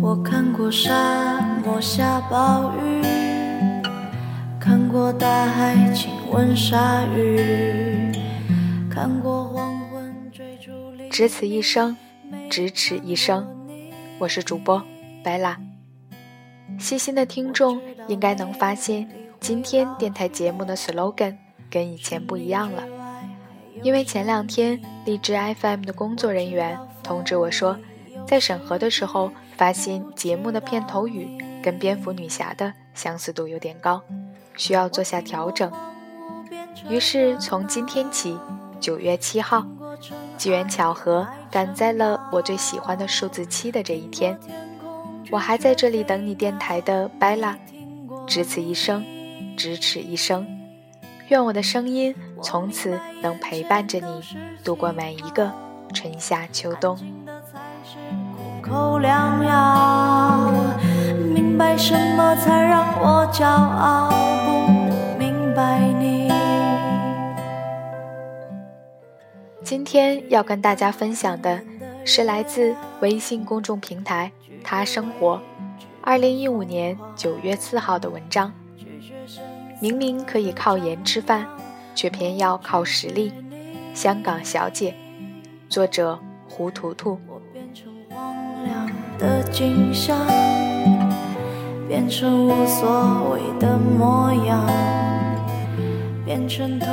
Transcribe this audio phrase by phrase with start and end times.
[0.00, 3.02] 我看过沙漠下暴雨，
[4.60, 8.12] 看过大海亲吻鲨鱼，
[8.88, 11.96] 看过黄昏追逐黎只此一生，
[12.56, 13.46] 咫尺一生。
[14.18, 14.82] 我是主播
[15.22, 15.60] 白拉。
[16.78, 19.06] 细心的听众应该能发现，
[19.38, 21.36] 今天电台节目的 slogan
[21.68, 22.82] 跟以前不一样了，
[23.82, 27.76] 因为前两天荔枝 FM 的工作人员通知我说，
[28.26, 31.28] 在审核的时候发现节目的片头语
[31.62, 34.00] 跟蝙蝠女侠的相似度有点高，
[34.56, 35.70] 需要做下调整。
[36.88, 38.34] 于是从今天起，
[38.80, 39.66] 九月七号，
[40.36, 44.38] 机缘巧合赶在了我最喜欢的数字七的这一天。
[45.30, 47.54] 我还在这里等你电台的 Bella，
[48.26, 49.04] 只此一生，
[49.56, 50.46] 咫尺一生。
[51.28, 54.22] 愿我的声音从此能陪伴着你
[54.62, 55.50] 度过每一个
[55.92, 56.96] 春夏秋冬。
[58.62, 60.52] 口良药，
[61.34, 64.10] 明白什么才让我骄傲，
[69.66, 71.60] 今天要跟大家分享的
[72.04, 74.30] 是来自微信公众平台
[74.62, 75.42] “他生活”，
[76.00, 78.52] 二零一五年九月四号的文章。
[79.82, 81.44] 明明可以靠颜吃饭，
[81.96, 83.32] 却偏要靠实力。
[83.92, 84.94] 香港小姐，
[85.68, 86.16] 作者
[86.48, 87.18] 胡图图。
[91.88, 94.64] 变成，无所谓的模样，
[96.24, 96.86] 变成透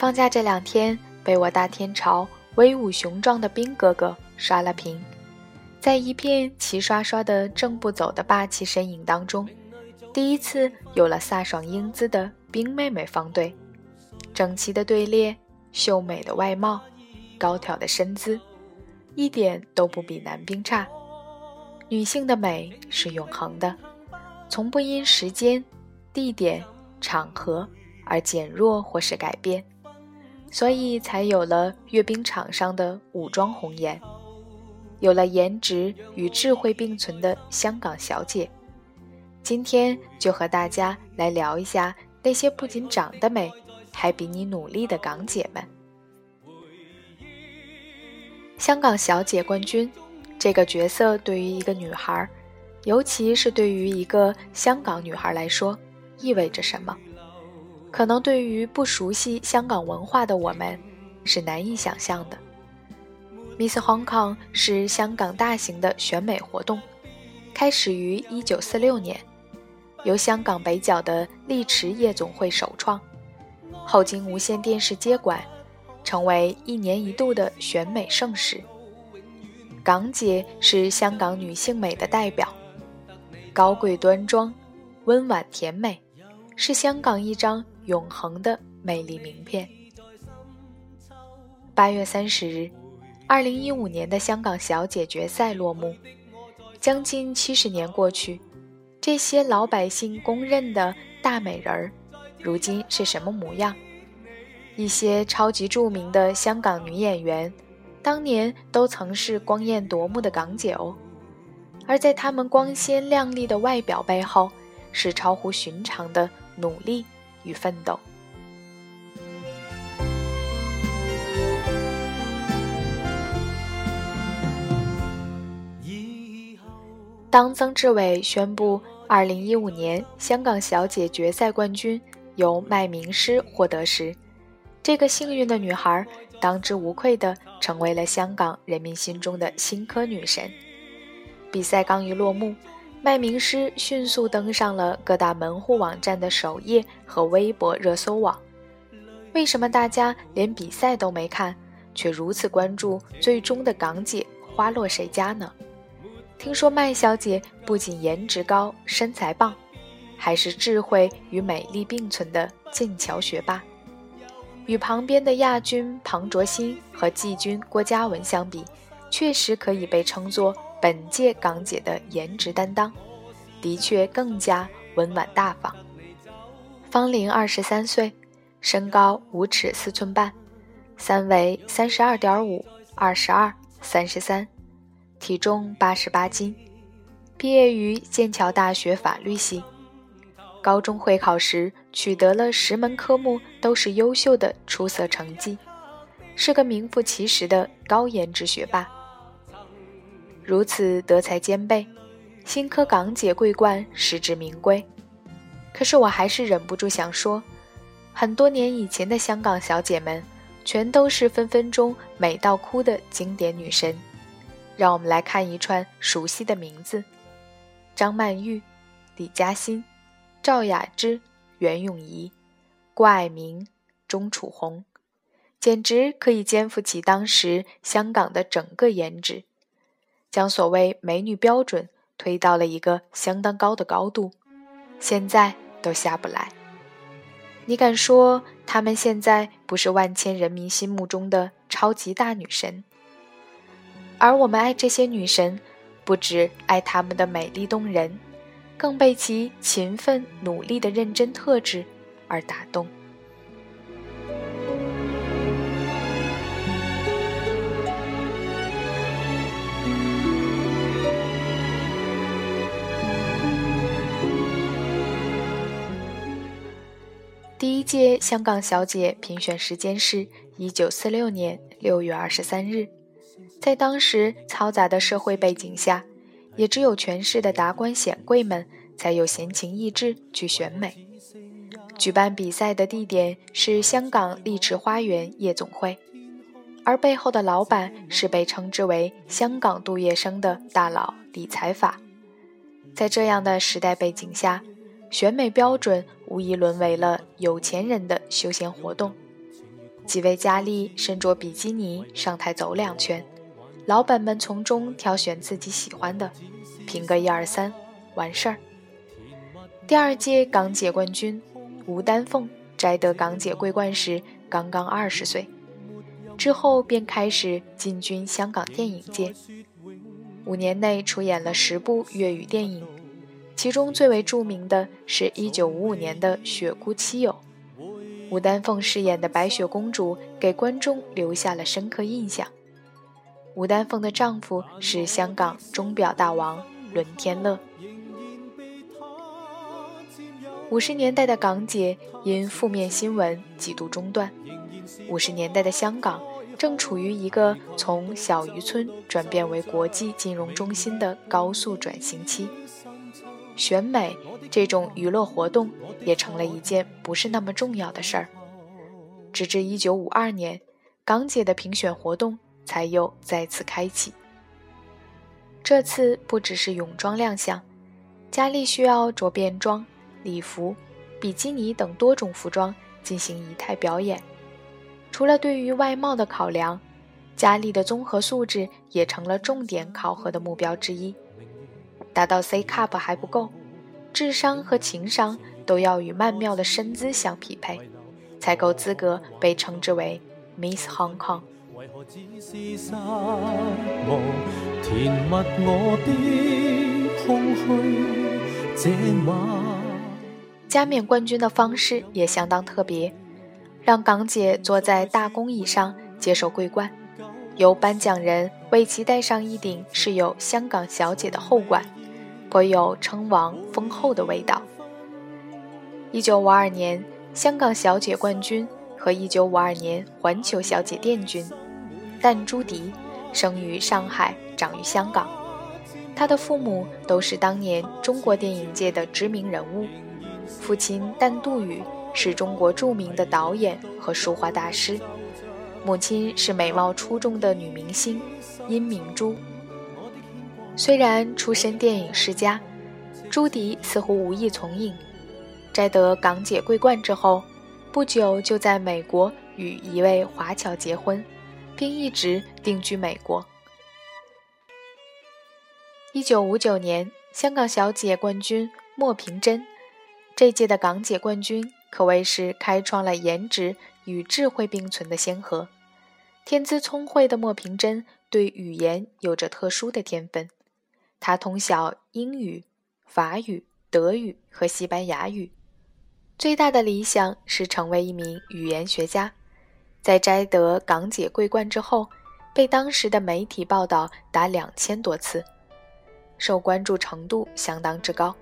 [0.00, 4.98] 放假这两天，被我大天朝威武雄壮的兵哥哥刷了屏，
[5.78, 9.46] 在一片齐刷刷的正步走的霸气身影当中，
[10.10, 13.54] 第一次有了飒爽英姿的兵妹妹方队，
[14.32, 15.36] 整齐的队列，
[15.70, 16.80] 秀美的外貌，
[17.38, 18.40] 高挑的身姿，
[19.16, 20.88] 一点都不比男兵差。
[21.90, 23.76] 女性的美是永恒的，
[24.48, 25.62] 从不因时间、
[26.10, 26.64] 地点、
[27.02, 27.68] 场合
[28.06, 29.62] 而减弱或是改变。
[30.50, 34.00] 所以才有了阅兵场上的武装红颜，
[34.98, 38.50] 有了颜值与智慧并存的香港小姐。
[39.42, 43.50] 今天就和大家来聊一下那些不仅长得美，
[43.92, 45.64] 还比你努力的港姐们。
[48.58, 49.90] 香港小姐冠军
[50.38, 52.28] 这个角色对于一个女孩，
[52.84, 55.78] 尤其是对于一个香港女孩来说，
[56.18, 56.94] 意味着什么？
[57.90, 60.78] 可能对于不熟悉香港文化的我们，
[61.24, 62.38] 是难以想象的。
[63.58, 66.80] Miss Hong Kong 是香港大型的选美活动，
[67.52, 69.20] 开始于1946年，
[70.04, 72.98] 由香港北角的丽池夜总会首创，
[73.84, 75.42] 后经无线电视接管，
[76.02, 78.62] 成为一年一度的选美盛事。
[79.82, 82.48] 港姐是香港女性美的代表，
[83.52, 84.54] 高贵端庄，
[85.04, 86.00] 温婉甜美，
[86.56, 87.62] 是香港一张。
[87.86, 89.68] 永恒的魅力名片。
[91.74, 92.70] 八月三十日，
[93.26, 95.94] 二零一五年的香港小姐决赛落幕。
[96.78, 98.40] 将近七十年过去，
[99.02, 101.92] 这些老百姓公认的大美人儿，
[102.38, 103.76] 如今是什么模样？
[104.76, 107.52] 一些超级著名的香港女演员，
[108.00, 110.96] 当年都曾是光艳夺目的港姐哦。
[111.86, 114.50] 而在她们光鲜亮丽的外表背后，
[114.90, 117.04] 是超乎寻常的努力。
[117.42, 117.98] 与奋斗。
[127.30, 132.00] 当曾志伟宣布二零一五年香港小姐决赛冠军
[132.34, 134.12] 由麦明诗获得时，
[134.82, 136.04] 这个幸运的女孩
[136.40, 140.50] 当之无愧地成为了香港人民心中的新科女神。
[141.52, 142.54] 比赛刚一落幕。
[143.02, 148.38] 麦明诗迅速登上了各大门户网站的首页和微博热搜网。
[149.32, 151.56] 为什么大家连比赛都没看，
[151.94, 155.50] 却如此关注最终的港姐花落谁家呢？
[156.36, 159.54] 听说麦小姐不仅颜值高、身材棒，
[160.18, 163.62] 还是智慧与美丽并存的剑桥学霸。
[164.66, 168.62] 与旁边的亚军庞卓欣和季军郭嘉文相比，
[169.10, 172.92] 确实可以被称作本届港姐的颜值担当，
[173.60, 175.74] 的确更加温婉大方。
[176.90, 178.12] 芳龄二十三岁，
[178.60, 180.32] 身高五尺四寸半，
[180.96, 184.46] 三围三十二点五、二十二、三十三，
[185.18, 186.54] 体重八十八斤，
[187.36, 189.62] 毕业于剑桥大学法律系。
[190.62, 195.56] 高中会考时取得了十门科目都是优秀的出色成绩，
[196.36, 198.86] 是个名副其实的高颜值学霸。
[200.44, 201.86] 如此德才兼备，
[202.44, 204.84] 新科港姐桂冠实至名归。
[205.72, 207.42] 可是我还是忍不住想说，
[208.12, 210.22] 很多年以前的香港小姐们，
[210.64, 213.96] 全都是分分钟美到哭的经典女神。
[214.76, 217.04] 让我们来看一串熟悉的名字：
[217.94, 218.60] 张曼玉、
[219.16, 219.84] 李嘉欣。
[220.42, 221.20] 赵雅芝、
[221.58, 222.32] 袁咏仪、
[222.94, 223.68] 郭蔼明、
[224.08, 224.86] 钟楚红，
[225.60, 229.44] 简直可以肩负起当时香港的整个颜值，
[230.30, 234.30] 将所谓美女标准推到了一个相当高的高度，
[234.98, 236.48] 现在都下不来。
[237.66, 242.84] 你敢说她们现在不是万千人民心目中的超级大女神？
[244.18, 245.60] 而我们爱这些女神，
[246.04, 248.18] 不止爱她们的美丽动人。
[248.76, 251.84] 更被其勤奋努力的认真特质
[252.28, 252.88] 而打动。
[267.60, 270.26] 第一届香港小姐评选时间是
[270.56, 272.88] 一九四六年六月二十三日，
[273.60, 276.02] 在当时嘈杂的社会背景下。
[276.56, 278.66] 也只有权势的达官显贵们
[278.96, 281.06] 才有闲情逸致去选美。
[281.98, 285.96] 举办比赛的地点是香港丽池花园夜总会，
[286.82, 292.00] 而背后的老板是被称之为“香港杜月笙”的大佬李财法。
[292.94, 294.62] 在这样的时代背景下，
[295.10, 299.12] 选美标准无疑沦为了有钱人的休闲活动。
[300.06, 303.24] 几位佳丽身着比基尼上台走两圈。
[303.86, 306.30] 老板们从中挑选自己喜欢的，
[306.86, 307.72] 评个一二三，
[308.14, 308.56] 完事儿。
[309.88, 311.42] 第二届港姐冠军
[311.86, 315.48] 吴丹凤摘得港姐桂冠时刚刚二十岁，
[316.38, 319.34] 之后便开始进军香港电影界，
[320.44, 322.86] 五年内出演了十部粤语电影，
[323.60, 327.30] 其中最为著名的是一九五五年的《雪姑妻友》，
[328.30, 332.48] 吴丹凤饰演的白雪公主给观众留下了深刻印象。
[333.54, 336.64] 吴丹凤的丈夫是香港钟表大王
[336.94, 337.58] 伦天乐。
[340.70, 344.32] 五十年代的港姐因负面新闻几度中断。
[345.06, 346.22] 五十年代的香港
[346.56, 352.48] 正处于一个从小渔村转变为国际金融中心的高速转型期，
[353.60, 354.16] 选美
[354.50, 355.70] 这种娱乐活动
[356.04, 358.28] 也成了一件不是那么重要的事儿。
[359.32, 360.60] 直至一九五二年，
[361.04, 362.36] 港姐的评选活动。
[362.70, 364.12] 才又再次开启。
[365.60, 367.60] 这次不只是泳装亮相，
[368.30, 369.84] 佳丽需要着便装、
[370.22, 370.76] 礼服、
[371.20, 372.72] 比基尼等多种服装
[373.02, 374.22] 进行仪态表演。
[375.10, 376.78] 除了对于外貌的考量，
[377.34, 381.12] 佳丽的综合素质也成了重点考核的目标之一。
[382.12, 383.50] 达到 C cup 还不够，
[384.12, 387.80] 智商和情商都要与曼妙的身姿相匹配，
[388.38, 390.20] 才够资格被称之为
[390.58, 391.42] Miss Hong Kong。
[400.68, 403.14] 加冕冠军的方式也相当特别，
[403.82, 406.90] 让港姐坐在大公椅上接受桂冠，
[407.56, 411.84] 由颁奖人为其戴上一顶饰有“香港小姐”的后冠，
[412.50, 414.60] 颇有称王封后的味道。
[416.12, 417.02] 一九五二年
[417.32, 418.66] 香港小姐冠军
[418.98, 421.48] 和一九五二年环球小姐殿军。
[422.20, 422.92] 但朱迪
[423.32, 425.26] 生于上海，长于香港。
[426.14, 429.86] 他的父母都是当年中国电影界的知名人物。
[430.46, 431.80] 父亲但杜宇
[432.12, 435.00] 是中国著名的导演和书画大师，
[435.82, 438.20] 母亲是美貌出众的女明星
[438.68, 439.34] 殷明珠。
[440.80, 442.58] 虽然出身电影世家，
[443.30, 444.96] 朱迪似乎无意从影。
[445.74, 447.44] 摘得港姐桂冠之后，
[447.92, 451.22] 不久就在美国与一位华侨结婚。
[451.76, 453.46] 并一直定居美国。
[456.12, 459.66] 一九五九年，香港小姐冠军莫平珍，
[460.34, 465.68] 这届的港姐冠军可谓是开创了颜值与智慧并存的先河。
[466.46, 470.50] 天资聪慧的莫平真对语言有着特殊的天分，
[471.20, 472.64] 他通晓英语、
[473.04, 475.52] 法语、德语和西班牙语。
[476.38, 479.30] 最大的理想是成为一名语言学家。
[480.00, 482.08] 在摘得港姐桂冠之后，
[482.54, 485.44] 被当时的媒体报道达两千多次，
[486.38, 488.34] 受关注程度相当之高。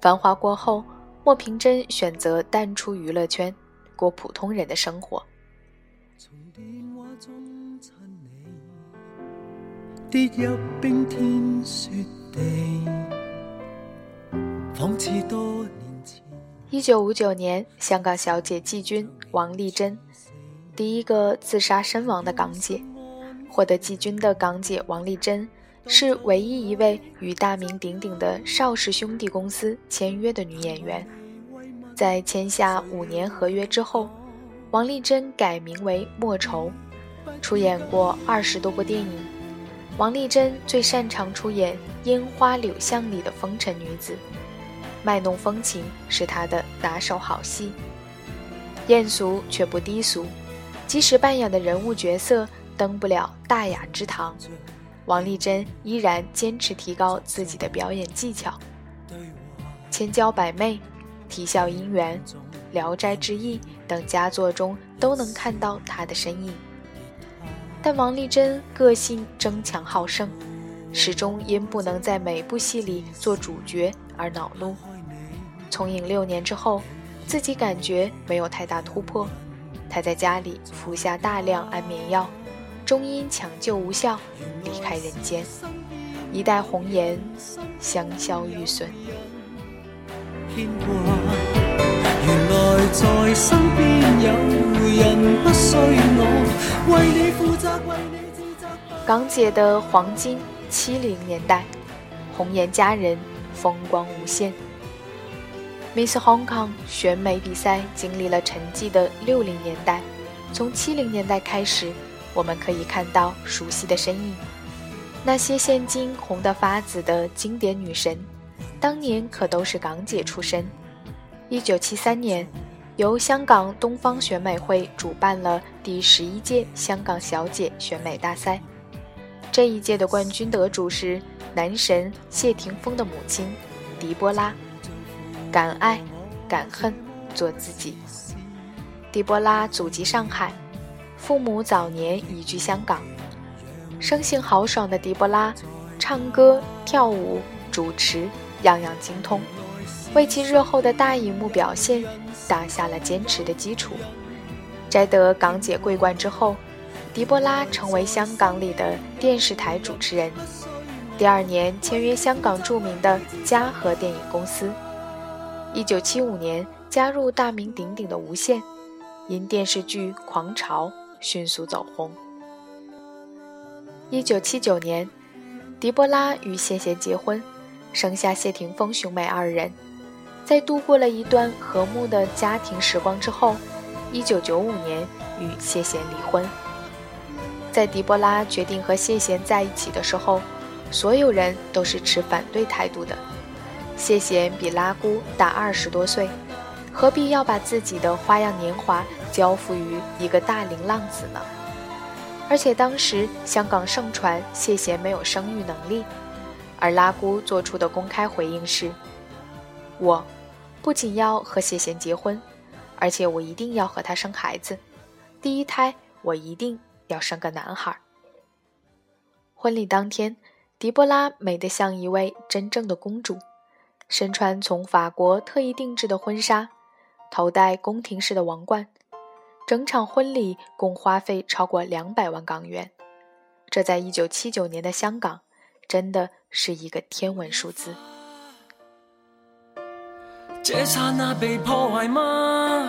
[0.00, 0.84] 繁华过后，
[1.22, 3.54] 莫平珍选择淡出娱乐圈，
[3.94, 5.24] 过普通人的生活。
[10.16, 11.90] 跌入冰天雪
[12.32, 12.40] 地，
[14.74, 15.66] 仿似多
[16.70, 19.98] 一九五九年，香港小姐季军王丽珍，
[20.74, 22.80] 第一个自杀身亡的港姐。
[23.50, 25.46] 获得季军的港姐王丽珍，
[25.86, 31.06] 是唯一一位与大名鼎鼎的邵氏兄弟公司签约的女演员。
[31.94, 34.08] 在签下五年合约之后，
[34.70, 36.72] 王丽珍改名为莫愁，
[37.42, 39.35] 出演过二十多部电影。
[39.98, 41.74] 王丽珍最擅长出演
[42.04, 44.14] 《烟花柳巷》里的风尘女子。
[45.02, 47.72] 卖弄风情是她的拿手好戏，
[48.88, 50.26] 艳俗却不低俗，
[50.86, 54.36] 即使扮演的人物角色登不了大雅之堂，
[55.06, 58.58] 王丽珍依然坚持提高自己的表演技巧。
[59.90, 60.78] 千娇百媚、
[61.26, 62.22] 啼笑姻缘、
[62.72, 66.52] 聊斋志异等佳作中都能看到她的身影。
[67.88, 70.28] 但王丽珍个性争强好胜，
[70.92, 74.74] 始终因不能在每部戏里做主角而恼怒。
[75.70, 76.82] 从影六年之后，
[77.28, 79.28] 自己感觉没有太大突破，
[79.88, 82.28] 她在家里服下大量安眠药，
[82.84, 84.18] 终因抢救无效
[84.64, 85.44] 离开人间，
[86.32, 87.16] 一代红颜
[87.78, 88.90] 香消玉损。
[99.06, 100.36] 港姐的黄金
[100.68, 101.64] 七零年代，
[102.36, 103.16] 红颜佳人，
[103.54, 104.52] 风光无限。
[105.94, 110.00] Miss Hong Kong 选美比赛经历了沉寂的六零年代，
[110.52, 111.92] 从七零年代开始，
[112.34, 114.34] 我们可以看到熟悉的身影。
[115.24, 118.18] 那些现今红得发紫的经典女神，
[118.80, 120.66] 当年可都是港姐出身。
[121.48, 122.44] 一九七三年，
[122.96, 128.60] 由香港东方选美会主办了第十一届香港小姐选美大赛，
[129.50, 131.20] 这一届的冠军得主是
[131.54, 133.54] 男神谢霆锋的母亲
[133.98, 134.52] 狄波拉。
[135.50, 136.00] 敢爱
[136.46, 136.92] 敢恨，
[137.34, 137.96] 做自己。
[139.10, 140.52] 狄波拉祖籍上海，
[141.16, 143.00] 父母早年移居香港。
[143.98, 145.54] 生性豪爽的狄波拉，
[145.98, 148.28] 唱歌、跳舞、主持，
[148.62, 149.40] 样样精通，
[150.12, 152.04] 为其日后的大荧幕表现
[152.46, 153.94] 打下了坚实的基础。
[154.90, 156.54] 摘得港姐桂冠之后，
[157.16, 160.30] 狄波拉成为香港里的电视台主持人。
[161.16, 164.70] 第二年签约香港著名的嘉禾电影公司。
[165.72, 168.62] 一九七五年加入大名鼎鼎的无线，
[169.28, 172.10] 因电视剧《狂潮》迅速走红。
[174.10, 175.08] 一九七九年，
[175.80, 177.42] 狄波拉与谢贤结婚，
[177.94, 179.72] 生下谢霆锋兄妹二人。
[180.44, 183.56] 在度过了一段和睦的家庭时光之后，
[184.12, 185.00] 一九九五年
[185.40, 186.46] 与谢贤离婚。
[187.76, 190.40] 在狄波拉决定和谢贤在一起的时候，
[190.90, 193.14] 所有人都是持反对态度的。
[193.98, 196.26] 谢贤比拉姑大二十多岁，
[196.90, 201.40] 何必要把自己的花样年华交付于一个大龄浪子呢？
[202.48, 206.02] 而且当时香港盛传谢贤没有生育能力，
[206.80, 208.90] 而拉姑做出的公开回应是
[210.00, 210.24] ：“我
[210.80, 212.40] 不仅要和谢贤结婚，
[212.98, 214.78] 而且我一定要和他生孩子，
[215.42, 217.98] 第一胎我一定要生个男孩。”
[219.54, 220.36] 婚礼当天，
[220.78, 223.38] 狄波拉美得像一位真正的公主。
[224.08, 226.68] 身穿从法国特意定制的婚纱，
[227.30, 228.86] 头戴宫廷式的王冠，
[229.66, 232.92] 整场婚礼共花费超过两百万港元。
[233.68, 235.40] 这在一九七九年的香港，
[235.88, 237.96] 真的是一个天文数字。
[240.62, 242.88] 这刹那被破坏吗？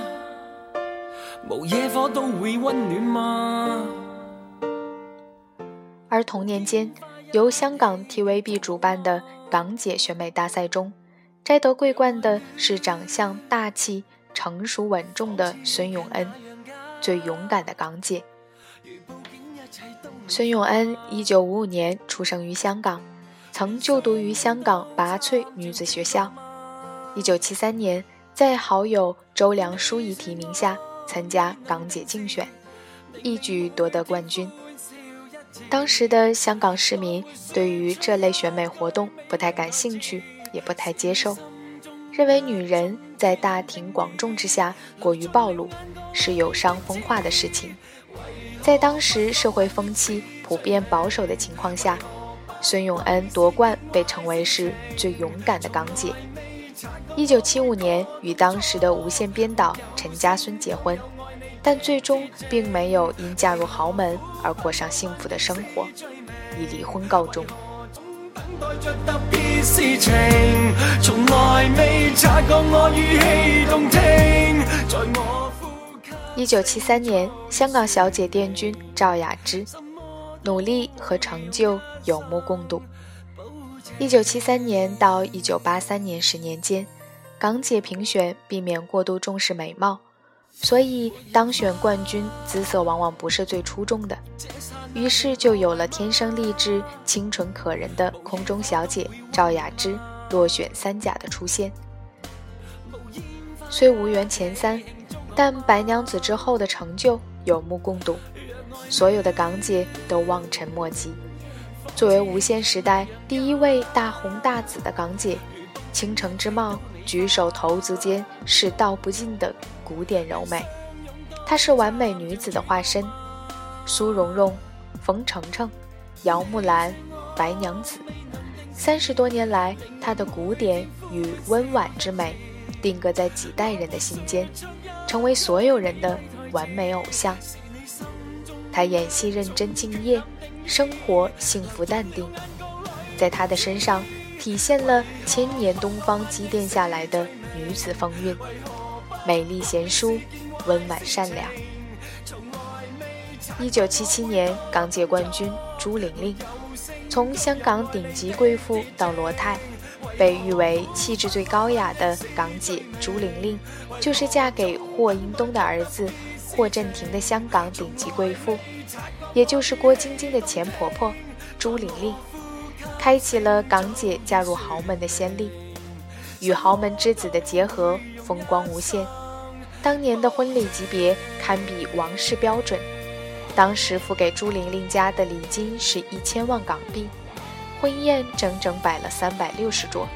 [1.50, 4.07] 无野火都会温暖吗？
[6.10, 6.94] 而同年间，
[7.34, 10.94] 由香港 TVB 主办的港姐选美大赛中。
[11.44, 16.30] 摘得桂冠的是长相大气、成熟稳重的孙永恩，
[17.00, 18.24] 最勇敢的港姐。
[20.28, 23.02] 孙永恩一九五五年出生于香港，
[23.54, 26.34] 曾就读于香港拔萃女子学校。
[27.16, 32.46] 一九七三年，在好友周梁淑怡提名下参加港姐竞选，
[33.24, 34.52] 一举夺得冠军。
[35.70, 37.24] 当时的香港市民
[37.54, 40.24] 对于这类选美活动不太感兴趣，
[40.54, 41.38] 也不太接受，
[42.12, 45.70] 认为女人在大庭广众之下过于暴露，
[46.14, 47.76] 是有伤风化的事情。
[48.62, 51.98] 在当时社会风气普遍保守的情况下，
[52.62, 56.14] 孙永恩夺冠被称为是最勇敢的港姐。
[57.16, 60.98] 一九七五年与当时的无线编导陈家孙结婚。
[61.70, 65.86] 但最终并没有因嫁入豪门而过上幸福的生活，
[66.58, 67.46] 以离婚告终。
[76.38, 79.66] 一九七三年，香港小姐殿军赵雅芝，
[80.44, 82.82] 努力和成就有目共睹。
[84.00, 86.88] 一九七三年到一九八三年十年间，
[87.38, 90.00] 港姐评选避免过度重视美貌。
[90.60, 94.18] 所以，当选冠军姿色往往不是最出众的，
[94.94, 99.98] 于是就有了天生丽质、清纯可人的空中小姐赵雅芝
[100.32, 101.72] 落选三甲的出现。
[103.70, 104.82] 虽无缘前三，
[105.36, 108.18] 但白娘子之后的成就有目共睹，
[108.90, 111.14] 所有的港姐都望尘莫及。
[111.96, 115.38] 作为无线时代第一位大红大紫的港姐，
[115.94, 116.80] 倾城之貌。
[117.08, 120.62] 举手投足间是道不尽的古典柔美，
[121.46, 123.02] 她是完美女子的化身。
[123.86, 124.54] 苏蓉蓉、
[125.02, 125.72] 冯程程、
[126.24, 126.94] 姚木兰、
[127.34, 127.98] 白娘子，
[128.74, 132.36] 三十多年来，她的古典与温婉之美
[132.82, 134.46] 定格在几代人的心间，
[135.08, 136.20] 成为所有人的
[136.52, 137.38] 完美偶像。
[138.70, 140.22] 她演戏认真敬业，
[140.66, 142.30] 生活幸福淡定，
[143.16, 144.04] 在她的身上。
[144.40, 148.36] 体现了千年东方积淀下来的女子风韵，
[149.26, 150.20] 美丽贤淑，
[150.66, 151.46] 温婉善良。
[153.60, 156.36] 一九七七年港姐冠军朱玲玲，
[157.10, 159.58] 从香港顶级贵妇到罗太，
[160.18, 163.60] 被誉为气质最高雅的港姐朱玲玲，
[164.00, 166.08] 就是嫁给霍英东的儿子
[166.56, 168.58] 霍震霆的香港顶级贵妇，
[169.34, 171.12] 也就是郭晶晶的前婆婆
[171.58, 172.14] 朱玲玲。
[173.00, 175.50] 开启了港姐嫁入豪门的先例，
[176.40, 179.06] 与豪门之子的结合风光无限。
[179.82, 182.80] 当年的婚礼级别堪比王室标准，
[183.56, 187.08] 当时付给朱玲玲家的礼金是一千万港币，
[187.80, 190.08] 婚宴整整摆了三百六十桌。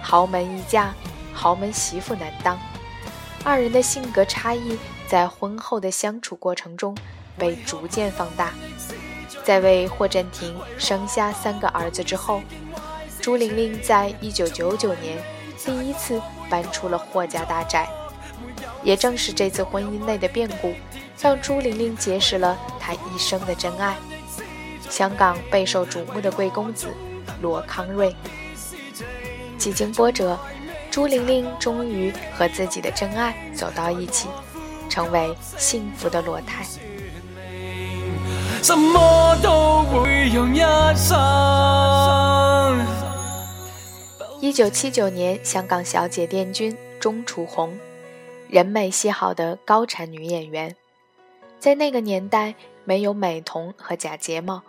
[0.00, 0.94] 豪门一嫁，
[1.34, 2.58] 豪门媳妇难当，
[3.44, 6.96] 二人的性格差异在婚后的相处过程中
[7.36, 8.52] 被逐渐放大。
[9.44, 12.42] 在为霍震霆生下三个儿子之后，
[13.20, 15.18] 朱玲玲在一九九九年
[15.64, 17.88] 第一次搬出了霍家大宅。
[18.82, 20.74] 也正是这次婚姻内的变故，
[21.20, 23.96] 让朱玲玲结识了她一生的真爱——
[24.90, 26.88] 香港备受瞩目的贵公子
[27.40, 28.14] 罗康瑞。
[29.56, 30.36] 几经波折，
[30.90, 34.28] 朱玲玲终于和自己的真爱走到一起，
[34.88, 36.64] 成为幸福的罗太。
[38.62, 40.60] 什么都会用一
[40.94, 41.18] 生。
[44.40, 47.76] 一九七九年，香港小姐殿军钟楚红，
[48.48, 50.76] 人美戏好的高产女演员，
[51.58, 54.62] 在那个年代没有美瞳和假睫毛，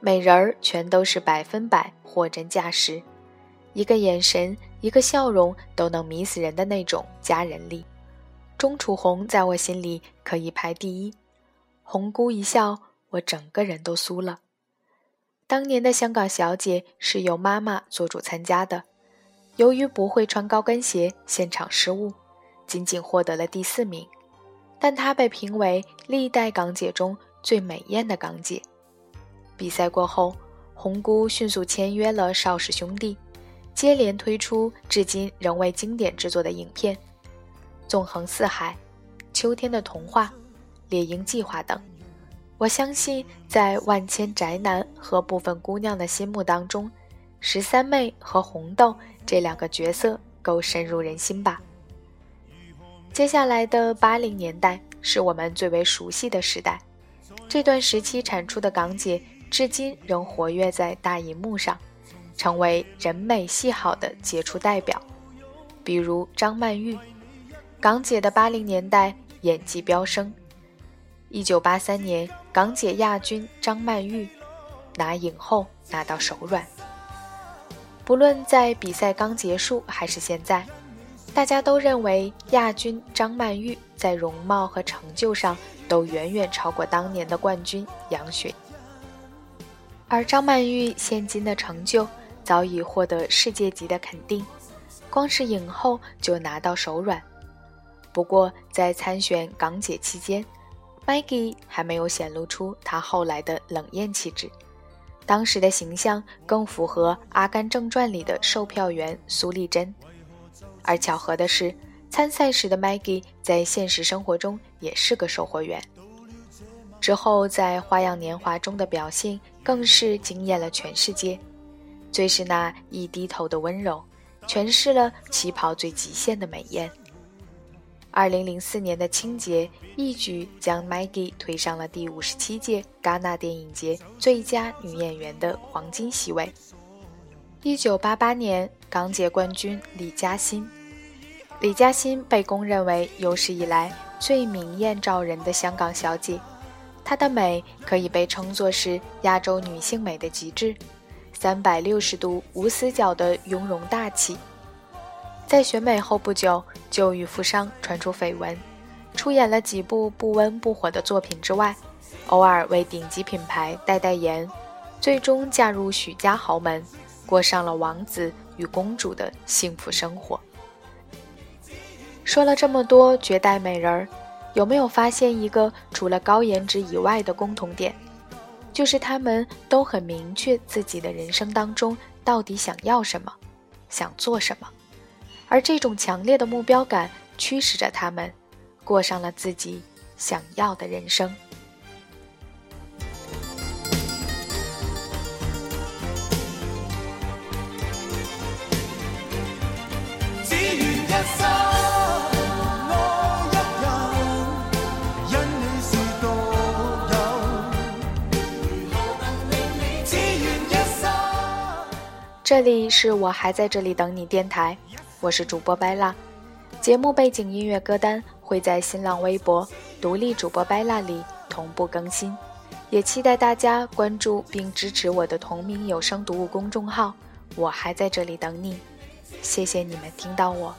[0.00, 3.02] 美人儿全都是百分百货真价实，
[3.72, 7.86] 一个眼神，一个笑容都能迷死人的那种佳人力。
[8.58, 11.14] 钟楚红在我心里可以排第一，
[11.82, 12.78] 红姑一笑。
[13.10, 14.40] 我整个人都酥了。
[15.46, 18.84] 当年的香港小姐是由妈妈做主参加的，
[19.56, 22.12] 由于不会穿高跟鞋，现场失误，
[22.66, 24.06] 仅仅获得了第四名。
[24.78, 28.62] 但她被评为历代港姐中最美艳的港姐。
[29.56, 30.34] 比赛过后，
[30.72, 33.16] 红姑迅速签约了邵氏兄弟，
[33.74, 36.94] 接连推出至今仍为经典制作的影片，
[37.88, 38.74] 《纵横四海》
[39.34, 40.24] 《秋天的童话》
[40.88, 41.78] 《猎鹰计划》等。
[42.60, 46.90] 我相信，在万千宅男和部分姑娘的心目当中，
[47.40, 48.94] 十三妹和红豆
[49.24, 51.62] 这两个角色够深入人心吧。
[53.14, 56.78] 接下来的八零年代是我们最为熟悉的时代，
[57.48, 61.78] 这段时期产出的港姐至今仍活跃在大荧幕上，
[62.36, 65.00] 成为人美戏好的杰出代表。
[65.82, 66.98] 比如张曼玉，
[67.80, 70.30] 港姐的八零年代演技飙升。
[71.30, 74.28] 一九八三年，港姐亚军张曼玉
[74.96, 76.66] 拿影后拿到手软。
[78.04, 80.66] 不论在比赛刚结束还是现在，
[81.32, 85.56] 大家都认为亚军张曼玉在容貌和成就上
[85.88, 88.52] 都远远超过当年的冠军杨雪。
[90.08, 92.04] 而张曼玉现今的成就
[92.42, 94.44] 早已获得世界级的肯定，
[95.08, 97.22] 光是影后就拿到手软。
[98.12, 100.44] 不过在参选港姐期间
[101.10, 104.48] ，Maggie 还没有显露出她后来的冷艳气质，
[105.26, 109.92] 当时的形象更符合《阿甘正传》里的售票员苏丽珍。
[110.82, 111.74] 而巧合的是，
[112.10, 115.82] 参赛时的 Maggie 在现实生活中也是个售货员。
[117.00, 121.36] 之后在《花样年华》中的表现更是惊艳了全世界，
[122.12, 124.00] 最是那一低头的温柔，
[124.46, 126.90] 诠释了旗袍最极限的美艳。
[128.12, 136.52] 二零零四年的青节一举将 Maggie 推上了第五十七届戛纳电影节最佳女演员的黄金席位。
[137.62, 140.68] 一九八八年港姐冠军李嘉欣。
[141.60, 146.40] 李嘉欣被公认为有史以来最明艳照人的香港小姐，
[147.04, 150.74] 她的美可以被称作是亚洲女性美的极致，
[151.32, 154.36] 三百六十度无死角的雍容大气。
[155.50, 158.56] 在选美后不久，就与富商传出绯闻，
[159.16, 161.74] 出演了几部不温不火的作品之外，
[162.28, 164.48] 偶尔为顶级品牌代代言，
[165.00, 166.80] 最终嫁入许家豪门，
[167.26, 170.38] 过上了王子与公主的幸福生活。
[172.22, 174.08] 说了这么多绝代美人儿，
[174.54, 177.92] 有没有发现一个除了高颜值以外的共同点？
[178.72, 183.32] 就是他们都很明确自己的人生当中到底想要什么，
[183.88, 184.68] 想做什么，
[185.50, 188.32] 而这种强烈的目标感驱使着他们，
[188.84, 189.82] 过上了自己
[190.16, 191.34] 想要的人生。
[212.44, 214.76] 这里是我还在这里等你电台，
[215.20, 216.14] 我是主播白蜡。
[216.80, 219.68] 节目背景音乐歌单会在新浪微博
[220.00, 222.34] 独立主播白蜡里同步更新，
[222.88, 227.12] 也期待大家关注并支持我的同名有声读物公众号。
[227.54, 228.78] 我还在这里等你，
[229.42, 230.74] 谢谢你们听到我。